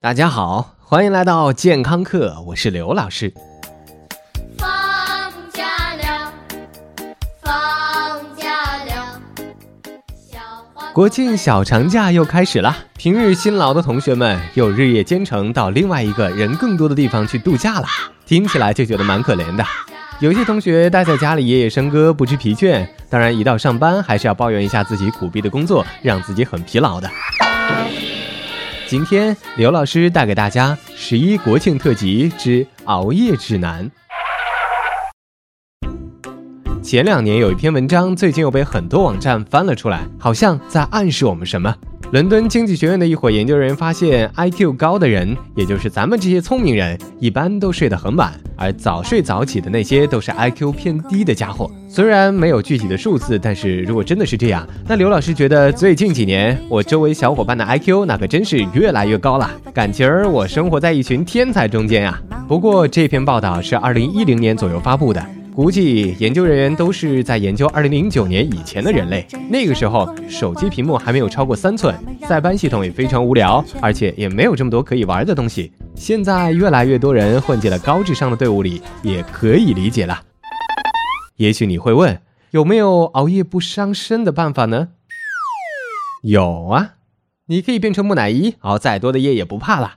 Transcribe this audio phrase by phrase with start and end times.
[0.00, 3.34] 大家好，欢迎来到健康课，我是刘老师。
[4.56, 4.68] 放
[5.52, 5.64] 假
[5.96, 6.32] 了，
[7.42, 7.52] 放
[8.36, 9.20] 假了，
[10.14, 10.38] 小
[10.92, 17.86] 国庆小长假又开始了，平日辛劳的同学们又日夜兼程到另外一个人更多的地方去度假了，
[18.24, 19.64] 听起来就觉得蛮可怜的。
[20.20, 27.10] 有些同学待在家里夜夜笙歌，不知疲倦，当然一到上班还是要抱怨一下自己苦逼的工作，让自己很疲劳的。
[28.88, 33.90] 今天刘老师带给大家十一国庆特辑之熬夜指南。
[36.82, 41.76] 前两年有一篇文章，最近又被很多网站翻了出来，好像在暗示我们什么。
[42.10, 51.70] 伦敦经济学院的一伙研究人员发现，IQ 高的人，也就是咱们这些聪明人，一般都睡得很晚，而早睡早起的那些都是 IQ 偏低的家伙。
[51.86, 62.18] 虽然没有具体的数字，但是如果真的是这样，那刘老师觉得最近几年我周围小伙伴的 IQ 那可真是越来越高了，感情儿我生活在一群天才中间呀。
[62.48, 65.22] 不过这篇报道是二零一零年左右发布的。
[65.58, 71.92] 估计研究人员都是在研究2009年以前的人类，那个时候手机屏幕还没有超过三寸，
[72.28, 75.72] 塞班系统也非常无聊，而且也没有这么多可以玩的东西。
[75.96, 80.22] 现在越来越多人混进了高智商的队伍里，也可以理解了。
[81.38, 82.20] 也许你会问，
[82.52, 84.90] 有没有熬夜不伤身的办法呢？
[86.22, 86.90] 有啊，
[87.46, 89.94] 你可以变成木乃伊，熬再多的夜也不怕了。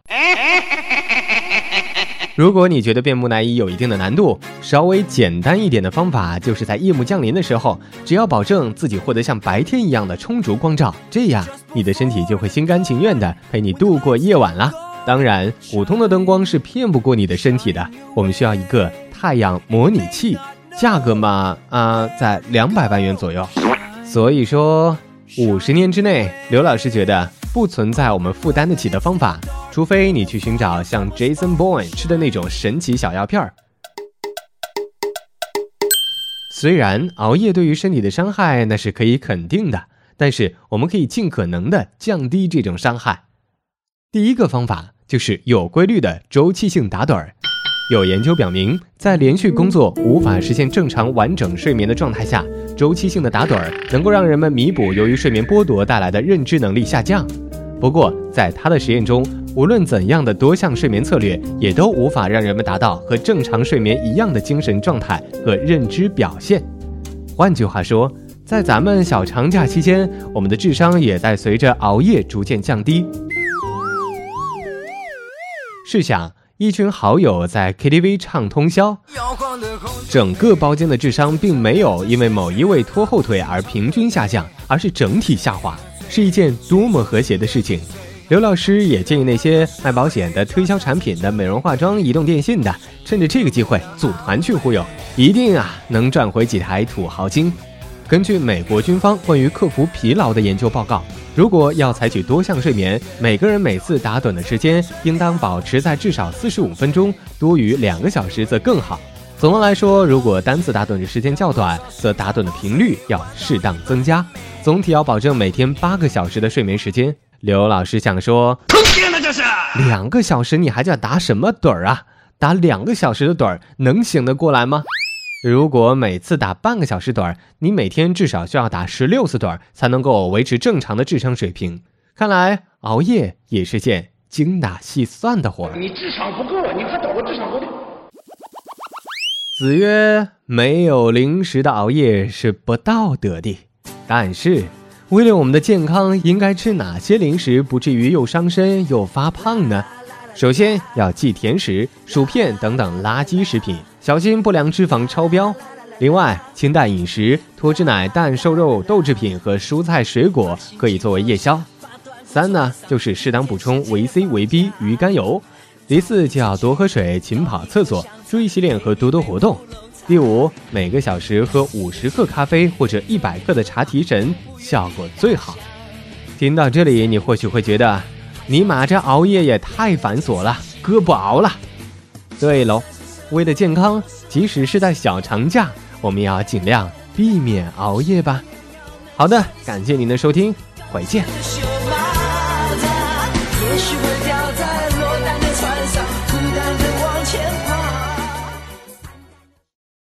[2.36, 14.72] 如果你觉得变木乃伊有一定的难度，稍微简单一点的方法，就是在夜幕降临的时候，只要保证自己获得像白天一样的充足光照，这样你的身体就会心甘情愿的陪你度过夜晚啦。
[15.06, 20.38] 当然，普通的灯光是骗不过你的身体的，我们需要一个太阳模拟器，
[20.80, 23.45] 价格嘛，啊，在两百万元左右。
[24.06, 24.98] 所以说，
[25.38, 29.40] 五十年之内，刘老师觉得不存在我们负担得起的方法。
[29.72, 33.54] 除非你去寻找像 Jason Bourne 吃的那种神奇小药片儿。
[36.54, 39.86] 虽然熬夜对于身体的伤害那是可以肯定的，
[40.16, 43.23] 但是我们可以尽可能的降低这种伤害。
[44.11, 47.36] 第一个方法就是有规律的周期性打盹儿。
[47.92, 52.42] 有研究表明，在连续工作无法实现正常完整睡眠的状态下，
[52.74, 57.28] 周期性的打盹儿能够让人们弥补由于睡眠剥夺带来的认知能力下降。
[57.82, 59.26] 不过，在他的实验中，
[59.58, 66.64] 无论怎样的多项睡眠策略，也都无法让人们达到和正常睡眠一样的精神状态和认知表现。
[67.36, 68.10] 换句话说，
[68.46, 73.06] 在咱们小长假期间，我们的智商也在随着熬夜逐渐降低。
[75.86, 78.95] 试想，一群好友在 KTV 唱通宵，
[80.08, 85.76] 整个包间的智商并没有因为某一位拖后腿而平均下降，而是整体下滑，
[86.08, 87.80] 是一件多么和谐的事情！
[88.27, 92.72] 刘老师也建议那些卖保险的、推销产品的、美容化妆、移动电信的，
[93.04, 94.86] 趁着这个机会组团去忽悠，
[95.16, 97.52] 一定啊能赚回几台土豪金。
[98.08, 108.99] 根据美国军方关于克服疲劳的研究报告，如果要采取多项睡眠，每个人每次打盹的时间应当保持在至少四十五分钟，多于两个小时则更好。
[109.37, 114.25] 总的来说，如果单次打盹的时间较短，则打盹的频率要适当增加，
[114.61, 117.15] 总体要保证每天八个小时的睡眠时间。
[117.39, 119.42] 刘老师想说，坑爹了这是！
[119.87, 122.03] 两个小时你还叫打什么盹儿啊？
[122.37, 124.83] 打两个小时的盹儿能醒得过来吗？
[125.42, 131.81] 如果每次打半个小时盹儿，你每天至少需要打十六次盹儿才能够维持正常的智商水平。
[132.16, 135.75] 看来熬夜也是件精打细算的活儿。
[135.75, 137.66] 你智商不够，你还找个智商高的？
[139.57, 143.58] 子曰：“没有零食的熬夜是不道德的。”
[144.08, 144.66] 但是。
[145.10, 149.84] 为了我们的健康，应该吃哪些零食不至于又伤身又发胖呢？
[150.34, 155.54] 首先要忌甜食、薯片等等垃圾食品，小心不良脂肪超标。
[156.00, 161.62] 另外，清淡饮食，脱脂奶、蛋、瘦肉、豆制品和蔬菜水果可以作为夜宵。
[162.25, 165.40] 三呢，就是适当补充维 C、维 B、鱼肝油。
[165.88, 169.56] 第四就要多喝水、勤跑厕所、注意洗脸和多多活动。
[170.08, 175.56] 第五，每个小时喝五十克咖啡或者一百克的茶提神，效果最好。
[176.40, 178.02] 听到这里，你或许会觉得，
[178.48, 181.52] 尼玛这熬夜也太繁琐了，哥不熬了。
[182.40, 182.81] 对喽，
[183.31, 185.69] 为了健康，即使是在小长假，
[186.00, 188.42] 我们也要尽量避免熬夜吧。
[189.16, 190.54] 好的，感谢您的收听，
[190.92, 191.25] 回见。
[193.63, 194.04] 也许会